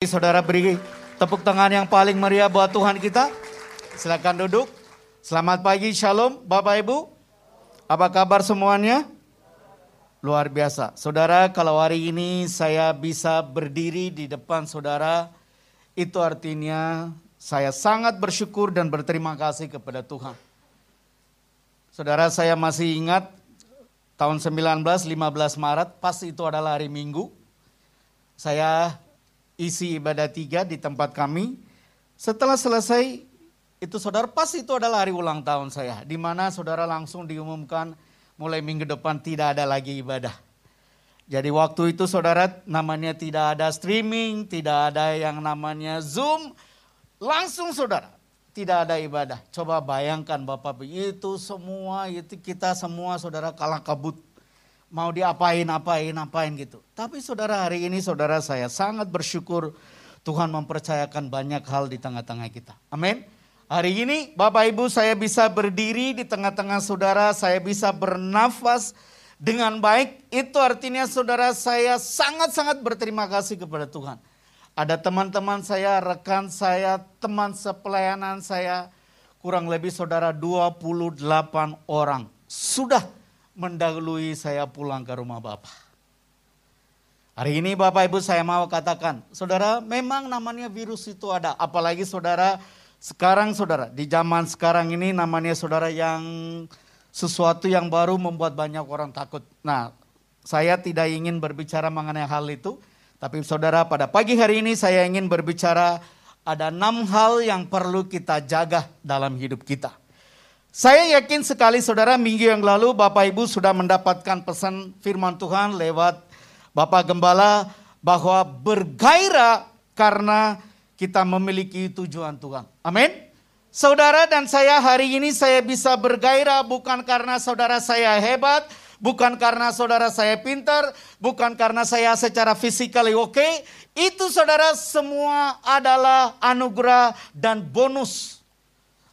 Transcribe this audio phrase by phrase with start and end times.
[0.00, 0.80] Saudara beri
[1.20, 3.28] tepuk tangan yang paling meriah buat Tuhan kita.
[4.00, 4.64] Silakan duduk.
[5.20, 7.04] Selamat pagi, Shalom, Bapak Ibu.
[7.84, 9.04] Apa kabar semuanya?
[10.24, 10.96] Luar biasa.
[10.96, 15.28] Saudara, kalau hari ini saya bisa berdiri di depan saudara,
[15.92, 20.32] itu artinya saya sangat bersyukur dan berterima kasih kepada Tuhan.
[21.92, 23.28] Saudara, saya masih ingat
[24.16, 27.28] tahun 19, 15 Maret, pas itu adalah hari Minggu.
[28.40, 28.96] Saya
[29.60, 31.60] isi ibadah tiga di tempat kami.
[32.16, 33.20] Setelah selesai,
[33.76, 36.00] itu saudara pas itu adalah hari ulang tahun saya.
[36.08, 37.92] Di mana saudara langsung diumumkan
[38.40, 40.32] mulai minggu depan tidak ada lagi ibadah.
[41.30, 46.56] Jadi waktu itu saudara namanya tidak ada streaming, tidak ada yang namanya Zoom.
[47.20, 48.16] Langsung saudara,
[48.50, 49.38] tidak ada ibadah.
[49.54, 54.18] Coba bayangkan Bapak itu semua, itu kita semua saudara kalah kabut
[54.90, 56.82] mau diapain, apain, apain gitu.
[56.92, 59.72] Tapi saudara hari ini saudara saya sangat bersyukur
[60.26, 62.76] Tuhan mempercayakan banyak hal di tengah-tengah kita.
[62.92, 63.24] Amin.
[63.70, 68.92] Hari ini Bapak Ibu saya bisa berdiri di tengah-tengah saudara, saya bisa bernafas
[69.38, 70.26] dengan baik.
[70.28, 74.18] Itu artinya saudara saya sangat-sangat berterima kasih kepada Tuhan.
[74.74, 78.90] Ada teman-teman saya, rekan saya, teman sepelayanan saya,
[79.38, 81.22] kurang lebih saudara 28
[81.86, 82.26] orang.
[82.50, 83.06] Sudah
[83.60, 85.68] mendahului saya pulang ke rumah Bapak.
[87.36, 91.52] Hari ini Bapak Ibu saya mau katakan, saudara memang namanya virus itu ada.
[91.60, 92.56] Apalagi saudara
[92.96, 96.24] sekarang saudara, di zaman sekarang ini namanya saudara yang
[97.12, 99.44] sesuatu yang baru membuat banyak orang takut.
[99.60, 99.92] Nah
[100.40, 102.80] saya tidak ingin berbicara mengenai hal itu.
[103.20, 106.00] Tapi saudara pada pagi hari ini saya ingin berbicara
[106.40, 109.99] ada enam hal yang perlu kita jaga dalam hidup kita.
[110.70, 116.22] Saya yakin sekali saudara minggu yang lalu Bapak Ibu sudah mendapatkan pesan firman Tuhan lewat
[116.70, 119.66] Bapak Gembala bahwa bergairah
[119.98, 120.62] karena
[120.94, 122.70] kita memiliki tujuan Tuhan.
[122.86, 123.10] Amin.
[123.74, 128.70] Saudara dan saya hari ini saya bisa bergairah bukan karena saudara saya hebat,
[129.02, 133.34] bukan karena saudara saya pintar, bukan karena saya secara fisikali oke.
[133.34, 133.66] Okay.
[133.98, 138.39] Itu saudara semua adalah anugerah dan bonus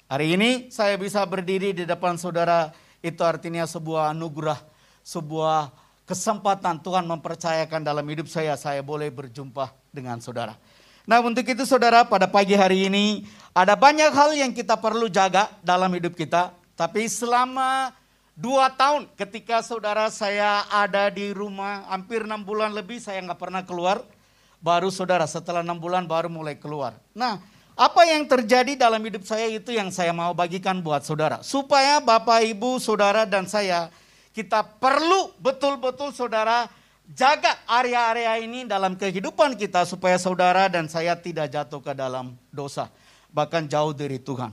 [0.08, 2.72] Hari ini saya bisa berdiri di depan saudara,
[3.04, 4.56] itu artinya sebuah anugerah,
[5.04, 5.68] sebuah
[6.08, 10.56] kesempatan Tuhan mempercayakan dalam hidup saya, saya boleh berjumpa dengan saudara.
[11.04, 15.52] Nah untuk itu saudara pada pagi hari ini ada banyak hal yang kita perlu jaga
[15.60, 16.56] dalam hidup kita.
[16.80, 17.92] Tapi selama
[18.32, 23.64] dua tahun ketika saudara saya ada di rumah hampir enam bulan lebih saya nggak pernah
[23.68, 24.08] keluar.
[24.64, 26.96] Baru saudara setelah enam bulan baru mulai keluar.
[27.12, 27.40] Nah
[27.78, 31.46] apa yang terjadi dalam hidup saya itu yang saya mau bagikan buat saudara.
[31.46, 33.94] Supaya Bapak, Ibu, Saudara, dan saya,
[34.34, 36.66] kita perlu betul-betul saudara
[37.06, 39.86] jaga area-area ini dalam kehidupan kita.
[39.86, 42.90] Supaya saudara dan saya tidak jatuh ke dalam dosa.
[43.30, 44.50] Bahkan jauh dari Tuhan.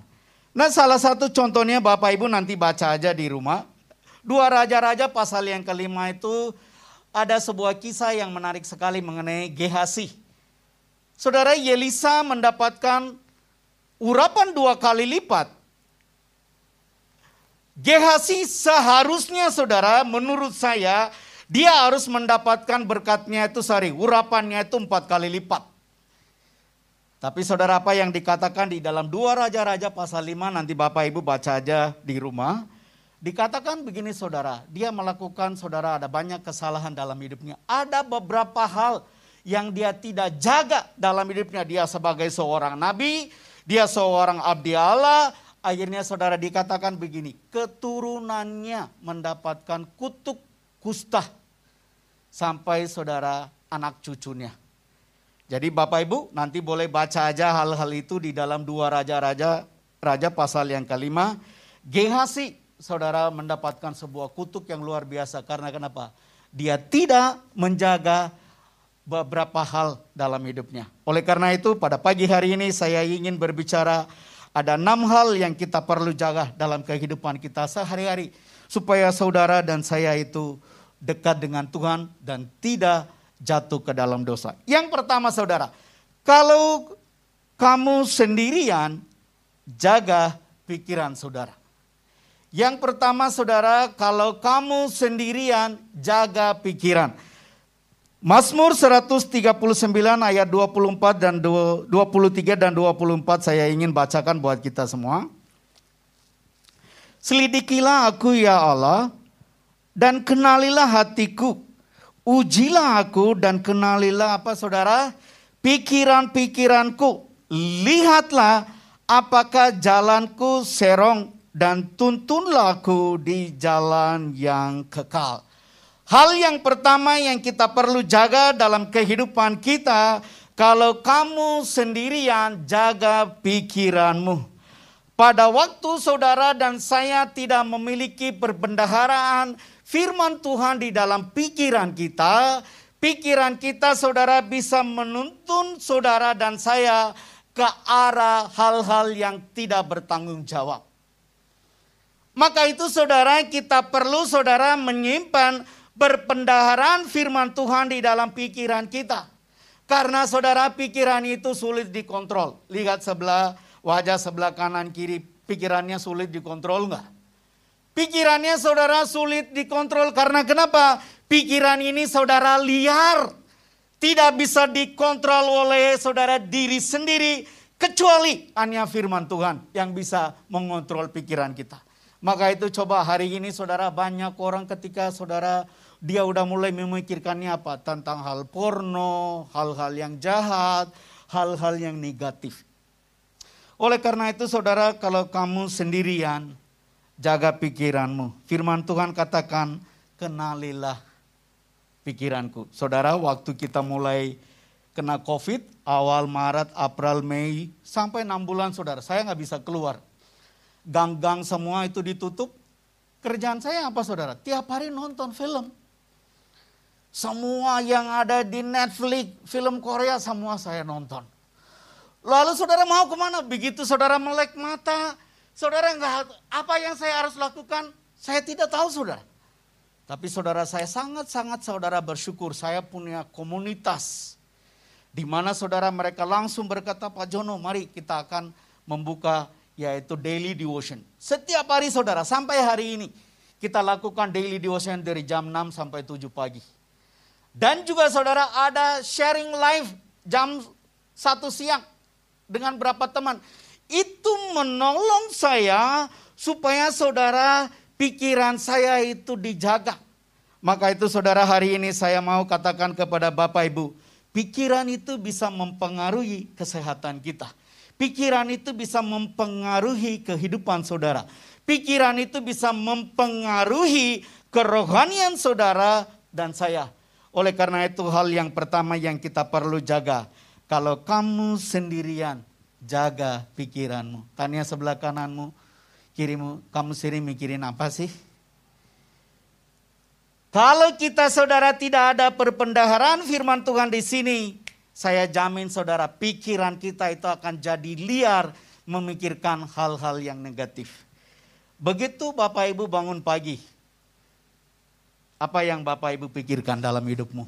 [0.52, 3.64] Nah salah satu contohnya Bapak Ibu nanti baca aja di rumah.
[4.20, 6.52] Dua Raja-Raja pasal yang kelima itu
[7.08, 10.23] ada sebuah kisah yang menarik sekali mengenai Gehasi.
[11.14, 13.14] Saudara Yelisa mendapatkan
[14.02, 15.50] urapan dua kali lipat.
[17.74, 21.10] Gehasi seharusnya saudara menurut saya
[21.50, 25.74] dia harus mendapatkan berkatnya itu sorry urapannya itu empat kali lipat.
[27.24, 31.56] Tapi saudara apa yang dikatakan di dalam dua raja-raja pasal 5 nanti Bapak Ibu baca
[31.56, 32.68] aja di rumah.
[33.24, 37.56] Dikatakan begini saudara, dia melakukan saudara ada banyak kesalahan dalam hidupnya.
[37.64, 39.08] Ada beberapa hal
[39.44, 41.62] yang dia tidak jaga dalam hidupnya.
[41.62, 43.30] Dia sebagai seorang nabi,
[43.68, 45.30] dia seorang abdi Allah.
[45.64, 50.36] Akhirnya saudara dikatakan begini, keturunannya mendapatkan kutuk
[50.76, 51.24] kusta
[52.28, 54.52] sampai saudara anak cucunya.
[55.48, 59.64] Jadi Bapak Ibu nanti boleh baca aja hal-hal itu di dalam dua raja-raja
[60.04, 61.40] raja pasal yang kelima.
[61.84, 66.12] Gehasi saudara mendapatkan sebuah kutuk yang luar biasa karena kenapa?
[66.52, 68.32] Dia tidak menjaga
[69.04, 70.88] beberapa hal dalam hidupnya.
[71.04, 74.08] Oleh karena itu pada pagi hari ini saya ingin berbicara
[74.56, 78.32] ada enam hal yang kita perlu jaga dalam kehidupan kita sehari-hari.
[78.64, 80.56] Supaya saudara dan saya itu
[80.98, 83.12] dekat dengan Tuhan dan tidak
[83.44, 84.56] jatuh ke dalam dosa.
[84.64, 85.68] Yang pertama saudara,
[86.24, 86.96] kalau
[87.60, 89.04] kamu sendirian,
[89.68, 91.52] jaga pikiran saudara.
[92.54, 97.12] Yang pertama saudara, kalau kamu sendirian, jaga pikiran.
[98.24, 99.36] Mazmur 139
[100.24, 105.28] ayat 24 dan 23 dan 24 saya ingin bacakan buat kita semua.
[107.20, 109.12] Selidikilah aku ya Allah
[109.92, 111.60] dan kenalilah hatiku.
[112.24, 115.12] Ujilah aku dan kenalilah apa saudara?
[115.60, 117.28] pikiran-pikiranku.
[117.84, 118.64] Lihatlah
[119.04, 125.43] apakah jalanku serong dan tuntunlah aku di jalan yang kekal.
[126.04, 130.20] Hal yang pertama yang kita perlu jaga dalam kehidupan kita,
[130.52, 134.44] kalau kamu sendirian, jaga pikiranmu.
[135.16, 139.56] Pada waktu saudara dan saya tidak memiliki perbendaharaan
[139.86, 142.60] firman Tuhan di dalam pikiran kita,
[143.00, 147.16] pikiran kita saudara bisa menuntun saudara dan saya
[147.54, 150.82] ke arah hal-hal yang tidak bertanggung jawab.
[152.34, 155.62] Maka itu saudara kita perlu saudara menyimpan
[155.94, 159.30] berpendaharaan firman Tuhan di dalam pikiran kita.
[159.84, 162.66] Karena saudara pikiran itu sulit dikontrol.
[162.72, 163.54] Lihat sebelah
[163.84, 167.06] wajah sebelah kanan kiri pikirannya sulit dikontrol enggak?
[167.94, 170.98] Pikirannya saudara sulit dikontrol karena kenapa?
[171.30, 173.30] Pikiran ini saudara liar.
[174.02, 177.46] Tidak bisa dikontrol oleh saudara diri sendiri.
[177.78, 181.80] Kecuali hanya firman Tuhan yang bisa mengontrol pikiran kita.
[182.24, 185.68] Maka itu coba hari ini saudara banyak orang ketika saudara
[186.04, 187.80] dia udah mulai memikirkannya apa?
[187.80, 190.92] Tentang hal porno, hal-hal yang jahat,
[191.32, 192.60] hal-hal yang negatif.
[193.80, 196.52] Oleh karena itu saudara kalau kamu sendirian,
[197.16, 198.36] jaga pikiranmu.
[198.44, 199.80] Firman Tuhan katakan,
[200.20, 201.00] kenalilah
[202.04, 202.68] pikiranku.
[202.68, 204.36] Saudara waktu kita mulai
[204.92, 210.04] kena COVID, awal Maret, April, Mei, sampai enam bulan saudara, saya nggak bisa keluar
[210.84, 212.52] gang-gang semua itu ditutup.
[213.24, 214.36] Kerjaan saya apa saudara?
[214.36, 215.72] Tiap hari nonton film.
[217.14, 221.22] Semua yang ada di Netflix, film Korea semua saya nonton.
[222.26, 223.38] Lalu saudara mau ke mana?
[223.38, 225.14] Begitu saudara melek mata,
[225.54, 227.94] saudara nggak apa yang saya harus lakukan?
[228.18, 229.22] Saya tidak tahu saudara.
[230.10, 234.34] Tapi saudara saya sangat-sangat saudara bersyukur saya punya komunitas.
[235.14, 238.50] Di mana saudara mereka langsung berkata, Pak Jono mari kita akan
[238.90, 240.98] membuka yaitu daily devotion.
[241.14, 243.06] Setiap hari saudara, sampai hari ini
[243.62, 246.82] kita lakukan daily devotion dari jam 6 sampai 7 pagi.
[247.54, 249.88] Dan juga saudara ada sharing live
[250.26, 250.58] jam
[251.14, 251.86] 1 siang
[252.50, 253.38] dengan berapa teman.
[253.86, 259.94] Itu menolong saya supaya saudara pikiran saya itu dijaga.
[260.58, 263.94] Maka itu saudara hari ini saya mau katakan kepada Bapak Ibu,
[264.34, 267.46] pikiran itu bisa mempengaruhi kesehatan kita
[267.94, 271.30] Pikiran itu bisa mempengaruhi kehidupan saudara.
[271.62, 276.02] Pikiran itu bisa mempengaruhi kerohanian saudara
[276.34, 276.90] dan saya.
[277.34, 280.30] Oleh karena itu hal yang pertama yang kita perlu jaga.
[280.70, 282.46] Kalau kamu sendirian,
[282.78, 284.22] jaga pikiranmu.
[284.38, 285.50] Tanya sebelah kananmu,
[286.14, 288.08] kirimu, kamu sendiri mikirin apa sih?
[290.54, 294.38] Kalau kita saudara tidak ada perpendaharaan firman Tuhan di sini,
[294.94, 298.54] saya jamin saudara pikiran kita itu akan jadi liar
[298.86, 301.02] memikirkan hal-hal yang negatif.
[301.82, 303.58] Begitu Bapak Ibu bangun pagi,
[305.44, 307.44] apa yang Bapak Ibu pikirkan dalam hidupmu?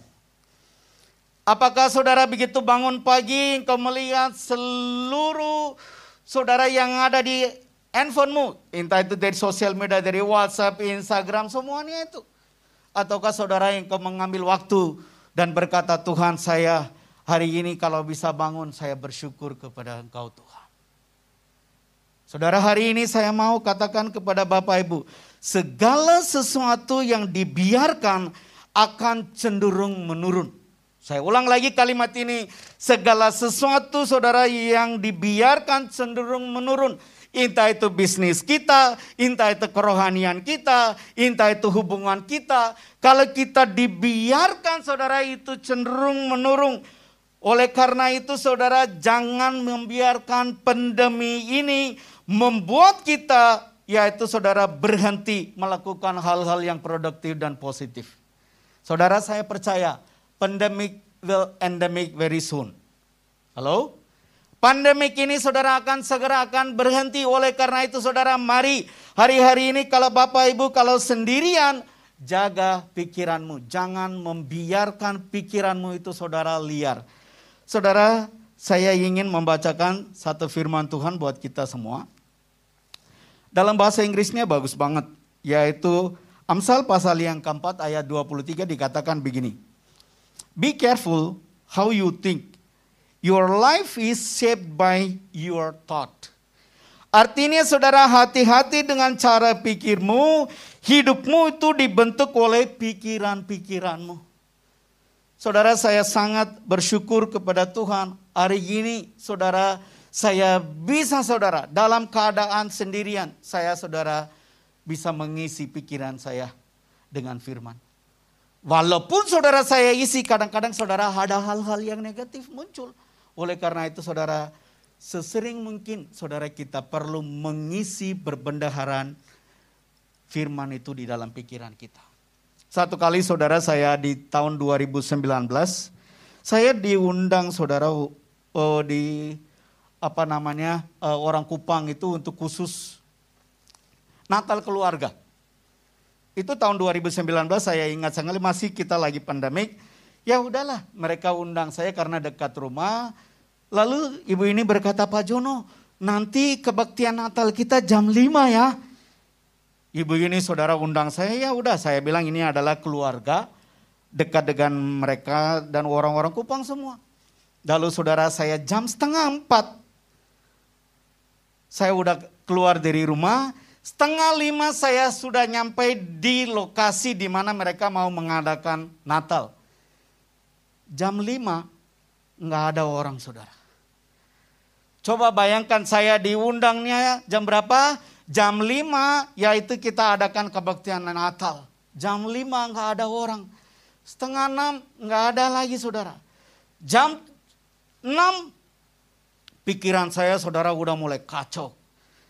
[1.48, 5.80] Apakah saudara begitu bangun pagi engkau melihat seluruh
[6.26, 7.48] saudara yang ada di
[7.94, 12.20] handphonemu, entah itu dari sosial media, dari WhatsApp, Instagram, semuanya itu.
[12.92, 15.00] Ataukah saudara yang kau mengambil waktu
[15.32, 16.92] dan berkata Tuhan saya
[17.26, 20.66] Hari ini kalau bisa bangun saya bersyukur kepada engkau Tuhan.
[22.22, 25.02] Saudara hari ini saya mau katakan kepada Bapak Ibu.
[25.38, 28.34] Segala sesuatu yang dibiarkan
[28.76, 30.52] akan cenderung menurun.
[31.00, 32.50] Saya ulang lagi kalimat ini.
[32.74, 36.98] Segala sesuatu saudara yang dibiarkan cenderung menurun.
[37.30, 42.74] Entah itu bisnis kita, entah itu kerohanian kita, entah itu hubungan kita.
[42.98, 46.80] Kalau kita dibiarkan saudara itu cenderung menurun
[47.46, 51.94] oleh karena itu saudara jangan membiarkan pandemi ini
[52.26, 58.18] membuat kita yaitu saudara berhenti melakukan hal-hal yang produktif dan positif.
[58.82, 60.02] Saudara saya percaya
[60.42, 62.74] pandemic will endemic very soon.
[63.54, 63.98] Halo?
[64.58, 70.10] Pandemik ini saudara akan segera akan berhenti oleh karena itu saudara mari hari-hari ini kalau
[70.10, 71.86] Bapak Ibu kalau sendirian
[72.18, 73.68] jaga pikiranmu.
[73.70, 77.04] Jangan membiarkan pikiranmu itu saudara liar.
[77.68, 82.08] Saudara, saya ingin membacakan satu firman Tuhan buat kita semua.
[83.56, 85.08] Dalam bahasa Inggrisnya bagus banget,
[85.40, 86.12] yaitu
[86.44, 89.56] Amsal pasal yang keempat ayat 23 dikatakan begini.
[90.52, 92.60] Be careful how you think.
[93.24, 96.28] Your life is shaped by your thought.
[97.08, 100.52] Artinya saudara hati-hati dengan cara pikirmu,
[100.84, 104.20] hidupmu itu dibentuk oleh pikiran-pikiranmu.
[105.40, 108.20] Saudara saya sangat bersyukur kepada Tuhan.
[108.36, 113.32] Hari ini saudara saya bisa saudara dalam keadaan sendirian.
[113.44, 114.32] Saya saudara
[114.86, 116.50] bisa mengisi pikiran saya
[117.10, 117.76] dengan firman.
[118.66, 122.90] Walaupun saudara saya isi kadang-kadang saudara ada hal-hal yang negatif muncul.
[123.38, 124.50] Oleh karena itu saudara
[124.96, 129.14] sesering mungkin saudara kita perlu mengisi berbendaharaan
[130.26, 132.02] firman itu di dalam pikiran kita.
[132.66, 135.14] Satu kali saudara saya di tahun 2019,
[136.42, 139.38] saya diundang saudara uh, di
[140.00, 143.00] apa namanya uh, orang Kupang itu untuk khusus
[144.26, 145.14] Natal keluarga.
[146.36, 147.22] Itu tahun 2019
[147.62, 149.78] saya ingat sekali masih kita lagi pandemik.
[150.26, 153.14] Ya udahlah mereka undang saya karena dekat rumah.
[153.70, 155.64] Lalu ibu ini berkata Pak Jono
[155.96, 158.18] nanti kebaktian Natal kita jam 5
[158.52, 158.76] ya.
[159.96, 163.48] Ibu ini saudara undang saya, ya udah saya bilang ini adalah keluarga
[164.12, 167.00] dekat dengan mereka dan orang-orang Kupang semua.
[167.64, 169.85] Lalu saudara saya jam setengah empat,
[171.76, 172.16] saya udah
[172.48, 173.52] keluar dari rumah,
[173.84, 179.52] setengah lima saya sudah nyampe di lokasi di mana mereka mau mengadakan Natal.
[180.88, 181.68] Jam lima
[182.40, 183.52] nggak ada orang saudara.
[185.04, 188.00] Coba bayangkan saya diundangnya jam berapa?
[188.26, 191.62] Jam 5 yaitu kita adakan kebaktian Natal.
[191.94, 193.46] Jam 5 nggak ada orang.
[194.02, 196.18] Setengah 6 nggak ada lagi saudara.
[196.82, 197.22] Jam
[198.02, 198.55] 6
[199.66, 201.74] pikiran saya saudara udah mulai kacau.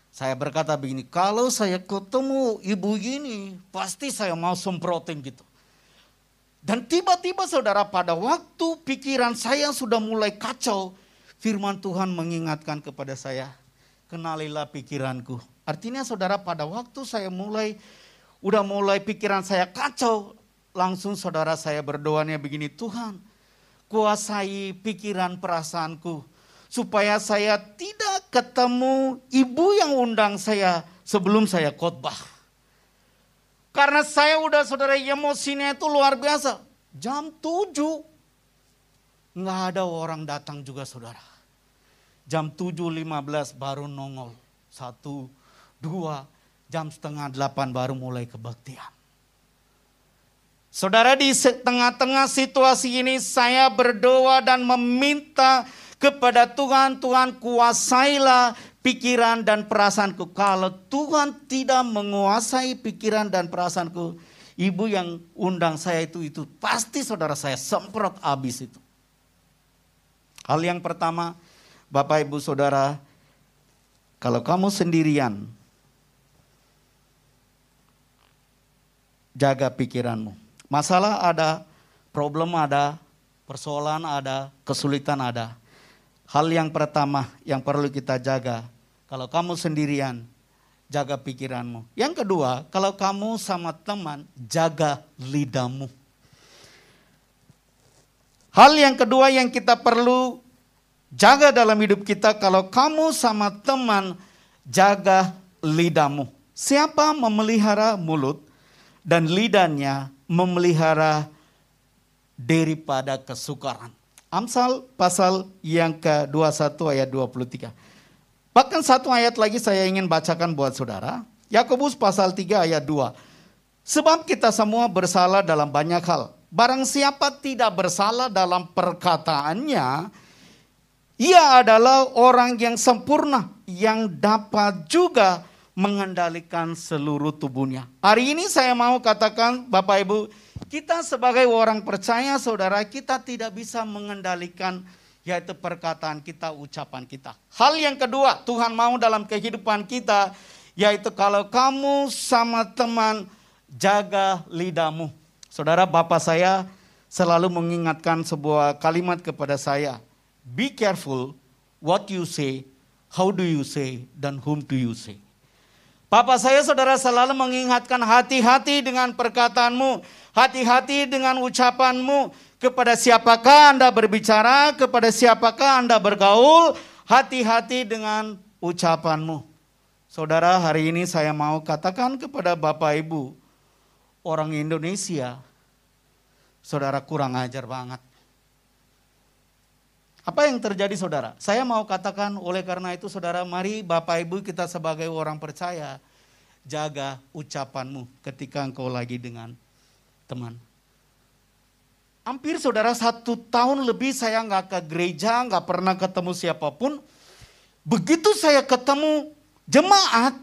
[0.09, 5.45] Saya berkata begini, kalau saya ketemu ibu gini, pasti saya mau semprotin gitu.
[6.57, 10.97] Dan tiba-tiba saudara pada waktu pikiran saya sudah mulai kacau,
[11.37, 13.53] firman Tuhan mengingatkan kepada saya,
[14.09, 15.37] kenalilah pikiranku.
[15.69, 17.77] Artinya saudara pada waktu saya mulai,
[18.41, 20.33] udah mulai pikiran saya kacau,
[20.73, 23.21] langsung saudara saya berdoanya begini, Tuhan
[23.85, 26.25] kuasai pikiran perasaanku.
[26.67, 32.15] Supaya saya tidak ketemu ibu yang undang saya sebelum saya khotbah.
[33.71, 36.59] Karena saya udah saudara emosinya itu luar biasa.
[36.97, 41.21] Jam 7 nggak ada orang datang juga saudara.
[42.25, 44.33] Jam 7.15 baru nongol.
[44.67, 45.31] Satu,
[45.79, 46.27] dua,
[46.67, 48.91] jam setengah delapan baru mulai kebaktian.
[50.67, 55.65] Saudara di tengah-tengah situasi ini saya berdoa dan meminta
[55.97, 58.53] kepada Tuhan, Tuhan kuasailah
[58.85, 60.31] pikiran dan perasaanku.
[60.33, 64.17] Kalau Tuhan tidak menguasai pikiran dan perasaanku,
[64.57, 68.79] ibu yang undang saya itu itu pasti saudara saya semprot habis itu.
[70.47, 71.35] Hal yang pertama,
[71.91, 72.95] Bapak Ibu Saudara,
[74.15, 75.43] kalau kamu sendirian
[79.37, 80.33] jaga pikiranmu.
[80.67, 81.61] Masalah ada,
[82.09, 82.97] problem ada,
[83.45, 85.53] persoalan ada, kesulitan ada.
[86.27, 88.67] Hal yang pertama yang perlu kita jaga,
[89.07, 90.27] kalau kamu sendirian,
[90.91, 91.87] jaga pikiranmu.
[91.95, 95.87] Yang kedua, kalau kamu sama teman, jaga lidahmu.
[98.51, 100.43] Hal yang kedua yang kita perlu
[101.15, 104.11] jaga dalam hidup kita, kalau kamu sama teman,
[104.67, 105.31] jaga
[105.63, 106.27] lidahmu.
[106.51, 108.43] Siapa memelihara mulut,
[109.07, 111.31] dan lidahnya memelihara
[112.35, 113.95] daripada kesukaran.
[114.27, 117.71] Amsal pasal yang ke-21 ayat 23.
[118.51, 121.23] Bahkan satu ayat lagi saya ingin bacakan buat saudara.
[121.47, 123.15] Yakobus pasal 3 ayat 2.
[123.87, 126.35] Sebab kita semua bersalah dalam banyak hal.
[126.51, 130.11] Barang siapa tidak bersalah dalam perkataannya,
[131.15, 137.87] ia adalah orang yang sempurna, yang dapat juga mengendalikan seluruh tubuhnya.
[138.03, 140.19] Hari ini saya mau katakan Bapak Ibu,
[140.67, 144.83] kita sebagai orang percaya saudara kita tidak bisa mengendalikan
[145.27, 147.35] yaitu perkataan kita, ucapan kita.
[147.51, 150.31] Hal yang kedua, Tuhan mau dalam kehidupan kita
[150.75, 153.27] yaitu kalau kamu sama teman
[153.67, 155.11] jaga lidahmu.
[155.51, 156.67] Saudara Bapak saya
[157.07, 159.99] selalu mengingatkan sebuah kalimat kepada saya.
[160.43, 161.35] Be careful
[161.83, 162.63] what you say,
[163.11, 165.19] how do you say, dan whom do you say.
[166.07, 169.99] Papa saya saudara selalu mengingatkan hati-hati dengan perkataanmu.
[170.37, 172.45] Hati-hati dengan ucapanmu.
[172.61, 176.77] Kepada siapakah Anda berbicara, kepada siapakah Anda bergaul.
[177.09, 179.49] Hati-hati dengan ucapanmu.
[180.05, 183.33] Saudara hari ini saya mau katakan kepada Bapak Ibu.
[184.21, 185.41] Orang Indonesia,
[186.61, 188.01] saudara kurang ajar banget.
[190.27, 191.33] Apa yang terjadi saudara?
[191.39, 195.97] Saya mau katakan oleh karena itu saudara mari Bapak Ibu kita sebagai orang percaya
[196.67, 199.55] jaga ucapanmu ketika engkau lagi dengan
[200.27, 200.53] teman.
[202.27, 206.99] Hampir saudara satu tahun lebih saya nggak ke gereja, nggak pernah ketemu siapa pun.
[207.87, 209.31] Begitu saya ketemu
[209.63, 210.35] jemaat,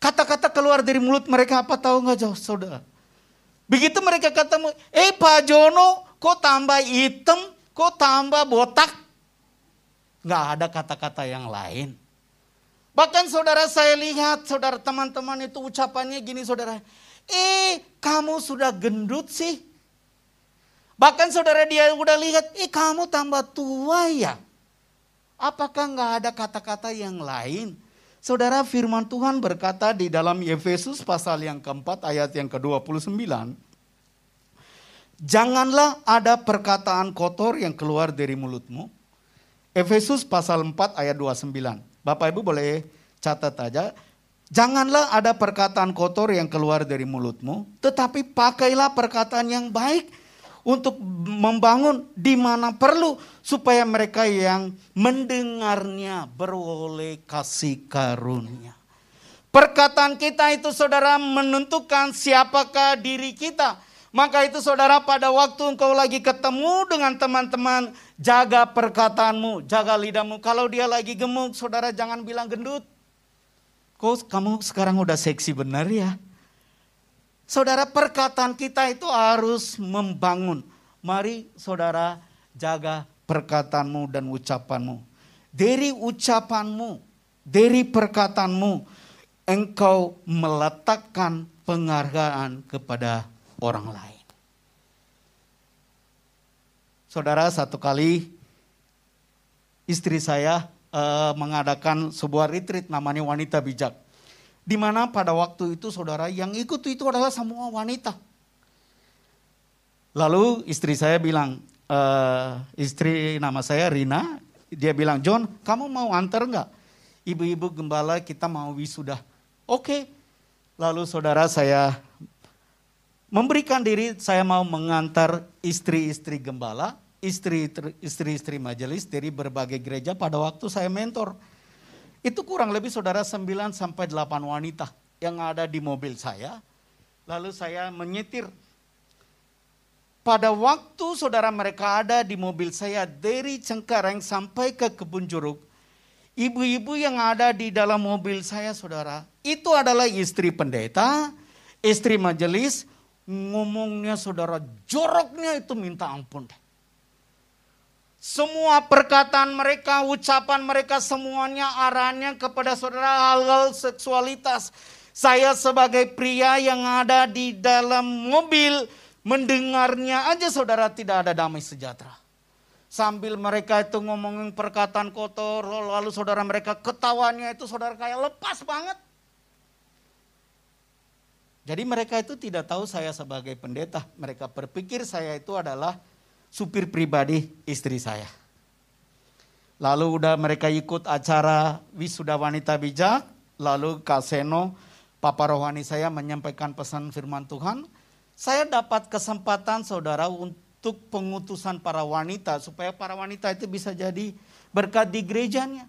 [0.00, 2.80] kata-kata keluar dari mulut mereka apa tahu nggak jauh saudara?
[3.68, 8.88] Begitu mereka ketemu, eh Pak Jono kok tambah hitam, kok tambah botak?
[10.24, 11.92] Nggak ada kata-kata yang lain.
[12.96, 16.80] Bahkan saudara saya lihat, saudara teman-teman itu ucapannya gini saudara.
[17.26, 19.62] Eh kamu sudah gendut sih.
[20.96, 24.40] Bahkan saudara dia udah lihat, eh kamu tambah tua ya.
[25.36, 27.76] Apakah nggak ada kata-kata yang lain?
[28.24, 33.12] Saudara firman Tuhan berkata di dalam Efesus pasal yang keempat ayat yang ke-29.
[35.22, 38.88] Janganlah ada perkataan kotor yang keluar dari mulutmu.
[39.76, 41.52] Efesus pasal 4 ayat 29.
[42.00, 42.82] Bapak Ibu boleh
[43.20, 43.92] catat aja.
[44.46, 50.06] Janganlah ada perkataan kotor yang keluar dari mulutmu, tetapi pakailah perkataan yang baik
[50.62, 58.74] untuk membangun di mana perlu supaya mereka yang mendengarnya beroleh kasih karunia.
[59.50, 63.82] Perkataan kita itu saudara menentukan siapakah diri kita.
[64.14, 70.40] Maka itu saudara pada waktu engkau lagi ketemu dengan teman-teman, jaga perkataanmu, jaga lidahmu.
[70.40, 72.95] Kalau dia lagi gemuk, saudara jangan bilang gendut.
[73.96, 76.20] Kok kamu sekarang udah seksi benar ya?
[77.48, 80.66] Saudara perkataan kita itu harus membangun.
[81.00, 82.20] Mari saudara
[82.52, 85.00] jaga perkataanmu dan ucapanmu.
[85.54, 87.00] Dari ucapanmu,
[87.46, 88.72] dari perkataanmu,
[89.46, 93.30] engkau meletakkan penghargaan kepada
[93.62, 94.26] orang lain.
[97.08, 98.28] Saudara, satu kali
[99.88, 103.94] istri saya uh, mengadakan sebuah retreat namanya Wanita Bijak.
[104.66, 108.18] Di mana pada waktu itu saudara yang ikut itu adalah semua wanita.
[110.10, 112.00] Lalu istri saya bilang, e,
[112.74, 116.68] istri nama saya Rina, dia bilang, John kamu mau antar enggak?
[117.22, 119.22] Ibu-ibu gembala kita mau wisuda.
[119.70, 120.10] Oke,
[120.74, 122.02] lalu saudara saya
[123.30, 130.86] memberikan diri, saya mau mengantar istri-istri gembala, istri-istri majelis dari berbagai gereja pada waktu saya
[130.86, 131.34] mentor.
[132.22, 136.62] Itu kurang lebih saudara 9 sampai 8 wanita yang ada di mobil saya.
[137.26, 138.46] Lalu saya menyetir.
[140.26, 145.62] Pada waktu saudara mereka ada di mobil saya dari Cengkareng sampai ke Kebun Jeruk.
[146.34, 149.22] Ibu-ibu yang ada di dalam mobil saya saudara.
[149.46, 151.30] Itu adalah istri pendeta,
[151.78, 152.90] istri majelis.
[153.26, 156.65] Ngomongnya saudara joroknya itu minta ampun deh.
[158.26, 164.74] Semua perkataan mereka, ucapan mereka semuanya arahnya kepada saudara hal-hal seksualitas.
[165.14, 168.90] Saya sebagai pria yang ada di dalam mobil
[169.22, 172.18] mendengarnya aja saudara tidak ada damai sejahtera.
[172.90, 178.98] Sambil mereka itu ngomongin perkataan kotor, lalu saudara mereka ketawanya itu saudara kayak lepas banget.
[181.62, 184.02] Jadi mereka itu tidak tahu saya sebagai pendeta.
[184.18, 186.02] Mereka berpikir saya itu adalah
[186.50, 188.26] supir pribadi istri saya.
[189.76, 193.28] Lalu udah mereka ikut acara wisuda wanita bijak,
[193.60, 194.72] lalu Kaseno,
[195.20, 197.84] Papa Rohani saya menyampaikan pesan firman Tuhan.
[198.36, 204.32] Saya dapat kesempatan saudara untuk pengutusan para wanita supaya para wanita itu bisa jadi
[204.72, 205.84] berkat di gerejanya.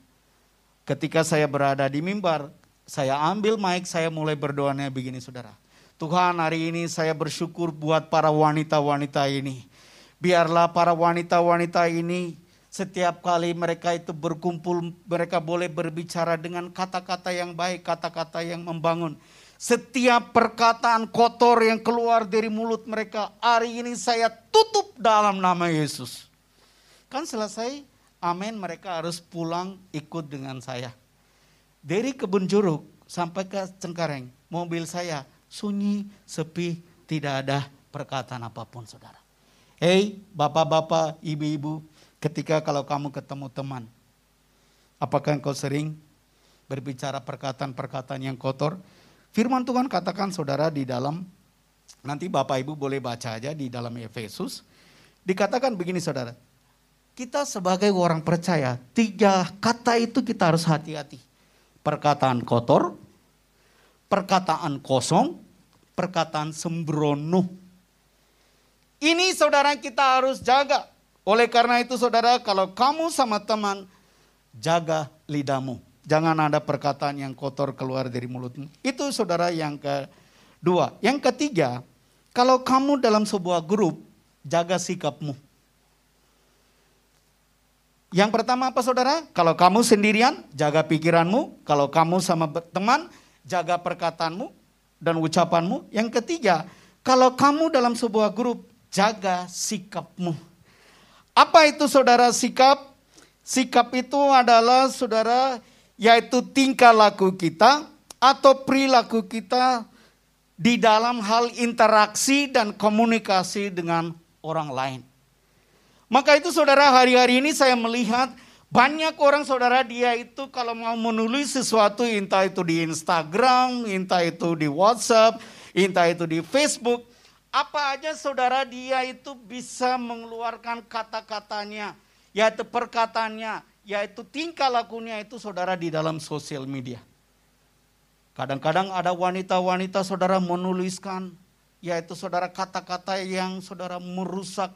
[0.87, 2.51] Ketika saya berada di mimbar,
[2.87, 5.51] saya ambil mic, saya mulai berdoanya begini saudara.
[5.99, 9.67] Tuhan hari ini saya bersyukur buat para wanita-wanita ini
[10.17, 17.57] Biarlah para wanita-wanita ini setiap kali mereka itu berkumpul, mereka boleh berbicara dengan kata-kata yang
[17.57, 19.17] baik, kata-kata yang membangun.
[19.57, 26.29] Setiap perkataan kotor yang keluar dari mulut mereka, hari ini saya tutup dalam nama Yesus.
[27.09, 27.81] Kan selesai,
[28.21, 30.93] amin mereka harus pulang ikut dengan saya.
[31.81, 36.77] Dari kebun jeruk sampai ke Cengkareng, mobil saya sunyi, sepi,
[37.09, 39.26] tidak ada perkataan apa pun saudara.
[39.77, 41.85] Hei bapak-bapak, ibu-ibu,
[42.17, 43.85] ketika kalau kamu ketemu teman,
[44.97, 45.93] apakah engkau sering
[46.65, 48.81] berbicara perkataan-perkataan yang kotor?
[49.29, 51.21] Firman Tuhan katakan saudara di dalam,
[52.01, 54.65] nanti bapak ibu boleh baca aja di dalam Efesus,
[55.21, 56.33] dikatakan begini saudara,
[57.13, 61.21] kita sebagai orang percaya, tiga kata itu kita harus hati-hati.
[61.85, 62.97] Perkataan kotor,
[64.09, 65.37] perkataan kosong,
[65.93, 67.66] perkataan sembrono.
[68.97, 70.89] Ini saudara kita harus jaga.
[71.27, 73.85] Oleh karena itu saudara kalau kamu sama teman
[74.57, 75.77] jaga lidahmu.
[76.07, 78.71] Jangan ada perkataan yang kotor keluar dari mulutmu.
[78.79, 80.95] Itu saudara yang kedua.
[81.03, 81.83] Yang ketiga,
[82.31, 83.99] kalau kamu dalam sebuah grup,
[84.47, 85.35] jaga sikapmu.
[88.15, 89.27] Yang pertama apa saudara?
[89.35, 91.67] Kalau kamu sendirian, jaga pikiranmu.
[91.67, 93.11] Kalau kamu sama teman,
[93.43, 94.47] jaga perkataanmu
[95.03, 95.91] dan ucapanmu.
[95.91, 96.63] Yang ketiga,
[97.03, 98.63] kalau kamu dalam sebuah grup,
[98.97, 100.33] jaga sikapmu.
[101.37, 102.97] Apa itu saudara sikap?
[103.45, 105.61] Sikap itu adalah saudara
[105.93, 107.85] yaitu tingkah laku kita
[108.17, 109.85] atau perilaku kita
[110.57, 115.01] di dalam hal interaksi dan komunikasi dengan orang lain.
[116.09, 118.33] Maka itu saudara hari-hari ini saya melihat
[118.73, 124.57] banyak orang saudara dia itu kalau mau menulis sesuatu entah itu di Instagram, entah itu
[124.57, 125.37] di WhatsApp,
[125.77, 127.16] entah itu di Facebook.
[127.57, 131.97] Apa aja saudara dia itu bisa mengeluarkan kata-katanya,
[132.29, 137.01] yaitu perkataannya, yaitu tingkah lakunya itu saudara di dalam sosial media.
[138.37, 141.33] Kadang-kadang ada wanita-wanita saudara menuliskan,
[141.81, 144.69] yaitu saudara kata-kata yang saudara merusak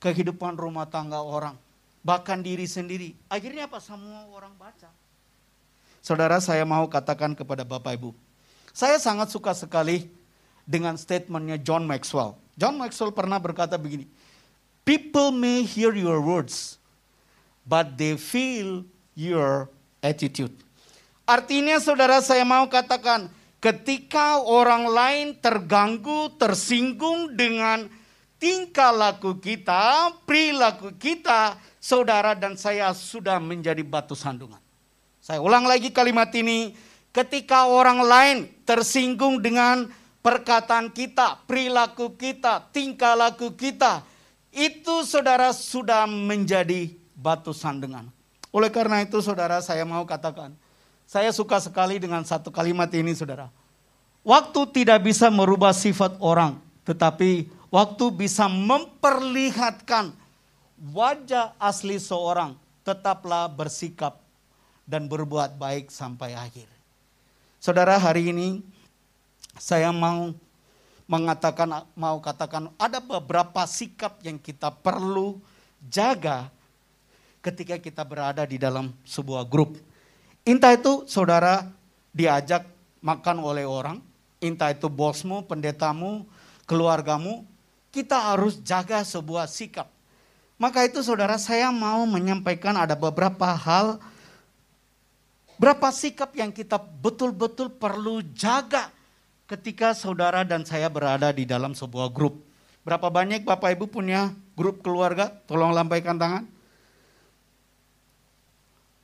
[0.00, 1.60] kehidupan rumah tangga orang,
[2.00, 3.12] bahkan diri sendiri.
[3.28, 3.76] Akhirnya apa?
[3.76, 4.88] Semua orang baca.
[6.00, 8.16] Saudara, saya mau katakan kepada Bapak Ibu,
[8.72, 10.21] saya sangat suka sekali
[10.66, 12.38] dengan statementnya John Maxwell.
[12.54, 14.06] John Maxwell pernah berkata begini,
[14.82, 16.76] People may hear your words,
[17.62, 18.82] but they feel
[19.14, 19.70] your
[20.02, 20.52] attitude.
[21.22, 23.30] Artinya saudara saya mau katakan,
[23.62, 27.86] ketika orang lain terganggu, tersinggung dengan
[28.42, 34.58] tingkah laku kita, perilaku kita, saudara dan saya sudah menjadi batu sandungan.
[35.22, 36.74] Saya ulang lagi kalimat ini,
[37.14, 39.86] ketika orang lain tersinggung dengan
[40.22, 44.06] perkataan kita, perilaku kita, tingkah laku kita,
[44.54, 48.08] itu saudara sudah menjadi batu sandungan.
[48.54, 50.54] Oleh karena itu saudara saya mau katakan,
[51.04, 53.50] saya suka sekali dengan satu kalimat ini saudara.
[54.22, 60.14] Waktu tidak bisa merubah sifat orang, tetapi waktu bisa memperlihatkan
[60.94, 62.54] wajah asli seorang,
[62.86, 64.22] tetaplah bersikap
[64.86, 66.70] dan berbuat baik sampai akhir.
[67.62, 68.62] Saudara, hari ini
[69.62, 70.34] saya mau
[71.06, 75.38] mengatakan mau katakan ada beberapa sikap yang kita perlu
[75.86, 76.50] jaga
[77.38, 79.78] ketika kita berada di dalam sebuah grup.
[80.42, 81.70] Entah itu saudara
[82.10, 82.66] diajak
[82.98, 84.02] makan oleh orang,
[84.42, 86.26] entah itu bosmu, pendetamu,
[86.66, 87.46] keluargamu,
[87.94, 89.86] kita harus jaga sebuah sikap.
[90.58, 94.02] Maka itu saudara saya mau menyampaikan ada beberapa hal,
[95.54, 98.90] berapa sikap yang kita betul-betul perlu jaga
[99.46, 102.40] ketika saudara dan saya berada di dalam sebuah grup.
[102.82, 105.30] Berapa banyak Bapak Ibu punya grup keluarga?
[105.46, 106.44] Tolong lambaikan tangan.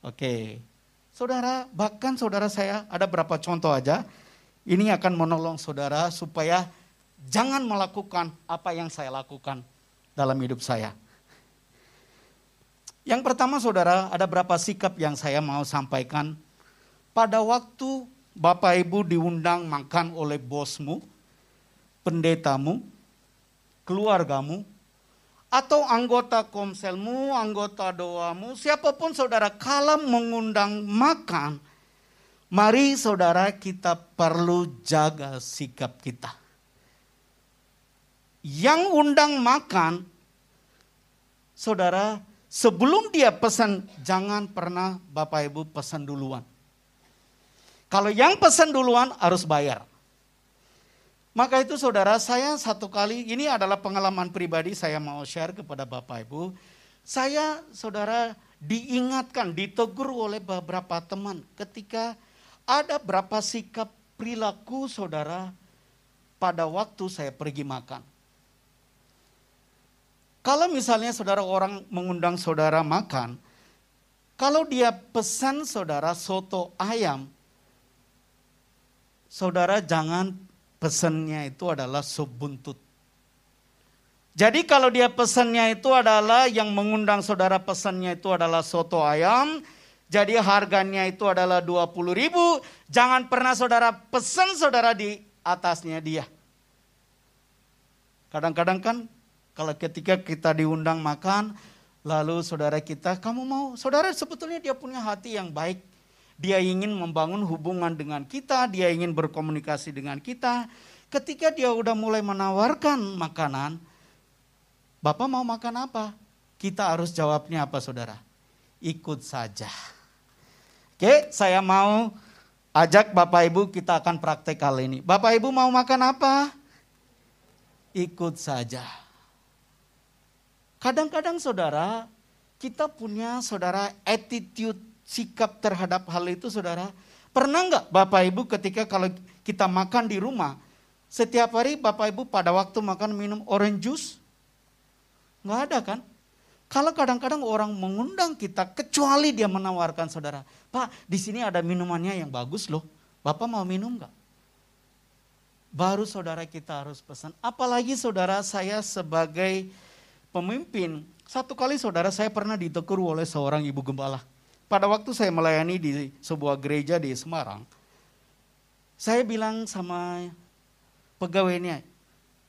[0.03, 0.59] Oke.
[1.15, 4.07] Saudara, bahkan saudara saya ada berapa contoh aja.
[4.67, 6.67] Ini akan menolong saudara supaya
[7.27, 9.63] jangan melakukan apa yang saya lakukan
[10.15, 10.95] dalam hidup saya.
[13.07, 16.35] Yang pertama saudara, ada berapa sikap yang saya mau sampaikan.
[17.15, 18.05] Pada waktu
[18.39, 21.03] Bapak Ibu diundang makan oleh bosmu,
[22.07, 22.79] pendetamu,
[23.83, 24.63] keluargamu,
[25.51, 31.59] atau anggota komselmu, anggota doamu, siapa pun saudara, kalau mengundang makan,
[32.47, 36.39] mari saudara kita perlu jaga sikap kita
[38.45, 40.07] yang undang makan,
[41.51, 46.47] saudara, sebelum dia pesan, jangan pernah Bapak Ibu pesan duluan.
[47.89, 49.81] Kalau yang pesan duluan harus bayar.
[51.33, 56.25] Maka itu saudara, saya satu kali, ini adalah pengalaman pribadi saya mau share kepada Bapak
[56.25, 56.53] Ibu.
[57.01, 62.13] Saya saudara diingatkan, ditegur oleh beberapa teman ketika
[62.69, 65.49] ada berapa sikap perilaku saudara
[66.37, 68.05] pada waktu saya pergi makan.
[70.45, 73.39] Kalau misalnya saudara orang mengundang saudara makan,
[74.37, 77.27] kalau dia pesan saudara soto ayam,
[79.29, 80.33] saudara jangan
[80.81, 82.75] pesannya itu adalah sup buntut.
[84.33, 89.61] Jadi kalau dia pesannya itu adalah yang mengundang saudara pesannya itu adalah soto ayam,
[90.09, 96.25] jadi harganya itu adalah 20 ribu, jangan pernah saudara pesan saudara di atasnya dia.
[98.31, 98.97] Kadang-kadang kan
[99.57, 101.51] kalau ketika kita diundang makan,
[102.07, 105.83] lalu saudara kita, kamu mau, saudara sebetulnya dia punya hati yang baik.
[106.39, 110.71] Dia ingin membangun hubungan dengan kita, dia ingin berkomunikasi dengan kita.
[111.11, 113.75] Ketika dia udah mulai menawarkan makanan,
[114.99, 116.15] Bapak mau makan apa?
[116.59, 118.19] Kita harus jawabnya apa saudara?
[118.83, 119.71] Ikut saja.
[120.95, 122.11] Oke, saya mau
[122.75, 124.99] ajak Bapak Ibu kita akan praktek kali ini.
[124.99, 126.51] Bapak Ibu mau makan apa?
[127.95, 128.83] Ikut saja.
[130.83, 132.07] Kadang-kadang saudara,
[132.59, 136.93] kita punya saudara attitude, sikap terhadap hal itu saudara.
[137.33, 139.09] Pernah nggak Bapak Ibu ketika kalau
[139.41, 140.61] kita makan di rumah,
[141.09, 144.07] setiap hari Bapak Ibu pada waktu makan minum orange juice?
[145.41, 145.99] Nggak ada kan?
[146.69, 152.29] Kalau kadang-kadang orang mengundang kita, kecuali dia menawarkan saudara, Pak di sini ada minumannya yang
[152.29, 152.85] bagus loh,
[153.25, 154.13] Bapak mau minum nggak?
[155.73, 157.33] Baru saudara kita harus pesan.
[157.41, 159.69] Apalagi saudara saya sebagai
[160.29, 164.21] pemimpin, satu kali saudara saya pernah ditegur oleh seorang ibu gembala.
[164.69, 167.65] Pada waktu saya melayani di sebuah gereja di Semarang,
[168.93, 170.29] saya bilang sama
[171.17, 171.81] pegawainya,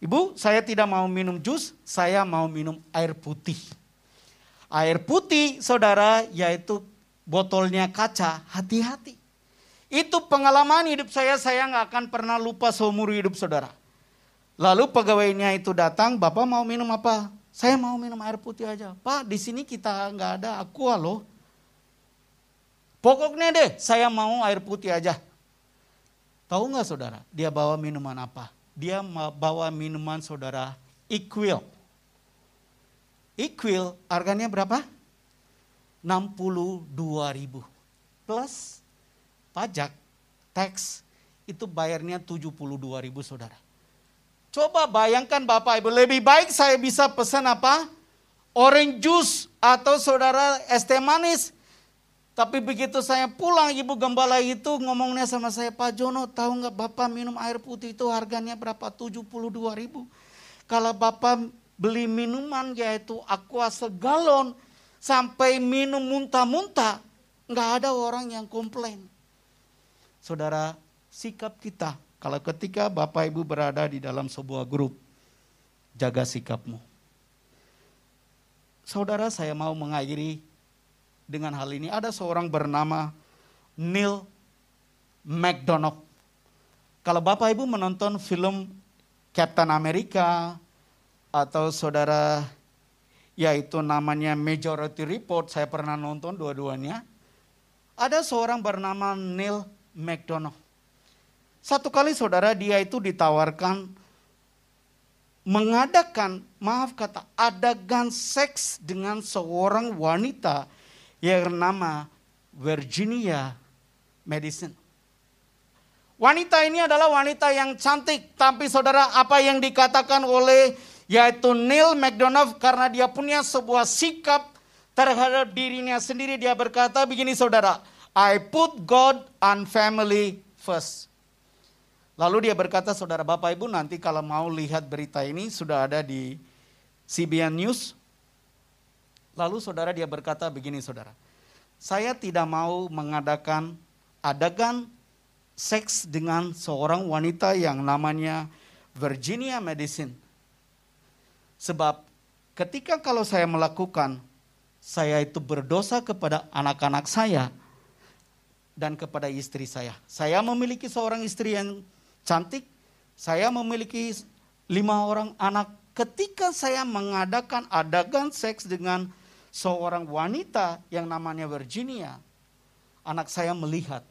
[0.00, 3.56] Ibu, saya tidak mau minum jus, saya mau minum air putih.
[4.68, 6.84] Air putih, saudara, yaitu
[7.24, 9.16] botolnya kaca, hati-hati.
[9.88, 13.72] Itu pengalaman hidup saya, saya nggak akan pernah lupa seumur hidup saudara.
[14.60, 17.32] Lalu pegawainya itu datang, Bapak mau minum apa?
[17.48, 18.92] Saya mau minum air putih aja.
[19.00, 21.29] Pak, di sini kita nggak ada aqua loh.
[23.00, 25.16] Pokoknya deh, saya mau air putih aja.
[26.48, 28.52] Tahu nggak saudara, dia bawa minuman apa?
[28.76, 29.00] Dia
[29.34, 30.76] bawa minuman saudara
[31.08, 31.60] Equil.
[33.40, 34.84] Equil harganya berapa?
[36.04, 36.84] 62
[37.36, 37.64] ribu.
[38.28, 38.84] Plus
[39.50, 39.90] pajak,
[40.52, 41.02] tax,
[41.48, 42.46] itu bayarnya 72
[43.02, 43.56] ribu saudara.
[44.50, 47.86] Coba bayangkan Bapak Ibu, lebih baik saya bisa pesan apa?
[48.50, 51.54] Orange juice atau saudara es teh manis.
[52.32, 57.08] Tapi begitu saya pulang ibu gembala itu ngomongnya sama saya, Pak Jono tahu nggak Bapak
[57.10, 58.88] minum air putih itu harganya berapa?
[58.88, 59.26] 72
[59.76, 60.06] ribu.
[60.70, 64.54] Kalau Bapak beli minuman yaitu aqua segalon
[65.02, 67.02] sampai minum muntah-muntah,
[67.50, 69.04] nggak ada orang yang komplain.
[70.22, 70.78] Saudara,
[71.10, 74.92] sikap kita kalau ketika Bapak Ibu berada di dalam sebuah grup,
[75.96, 76.76] jaga sikapmu.
[78.84, 80.44] Saudara, saya mau mengakhiri
[81.30, 81.86] dengan hal ini.
[81.86, 83.14] Ada seorang bernama
[83.78, 84.26] Neil
[85.22, 86.02] McDonough.
[87.06, 88.66] Kalau Bapak Ibu menonton film
[89.30, 90.58] Captain America,
[91.30, 92.42] atau saudara
[93.38, 97.06] yaitu namanya Majority Report, saya pernah nonton dua-duanya.
[97.94, 99.64] Ada seorang bernama Neil
[99.94, 100.56] McDonough.
[101.62, 103.88] Satu kali saudara dia itu ditawarkan
[105.44, 110.68] mengadakan, maaf kata, adegan seks dengan seorang wanita
[111.20, 112.08] bernama
[112.50, 113.54] Virginia
[114.24, 114.72] Madison.
[116.20, 120.76] Wanita ini adalah wanita yang cantik, tapi saudara apa yang dikatakan oleh
[121.08, 124.52] yaitu Neil McDonough karena dia punya sebuah sikap
[124.92, 126.36] terhadap dirinya sendiri.
[126.36, 127.80] Dia berkata begini saudara,
[128.12, 131.08] I put God and family first.
[132.20, 136.36] Lalu dia berkata saudara Bapak Ibu nanti kalau mau lihat berita ini sudah ada di
[137.08, 137.96] CBN News.
[139.40, 141.16] Lalu saudara dia berkata begini saudara,
[141.80, 143.72] saya tidak mau mengadakan
[144.20, 144.84] adegan
[145.56, 148.52] seks dengan seorang wanita yang namanya
[148.92, 150.12] Virginia Madison
[151.60, 152.08] Sebab
[152.56, 154.16] ketika kalau saya melakukan,
[154.80, 157.52] saya itu berdosa kepada anak-anak saya
[158.72, 159.92] dan kepada istri saya.
[160.08, 161.84] Saya memiliki seorang istri yang
[162.24, 162.64] cantik,
[163.12, 164.08] saya memiliki
[164.72, 165.68] lima orang anak.
[165.92, 169.12] Ketika saya mengadakan adegan seks dengan
[169.50, 172.22] seorang wanita yang namanya Virginia,
[173.02, 174.06] anak saya melihat,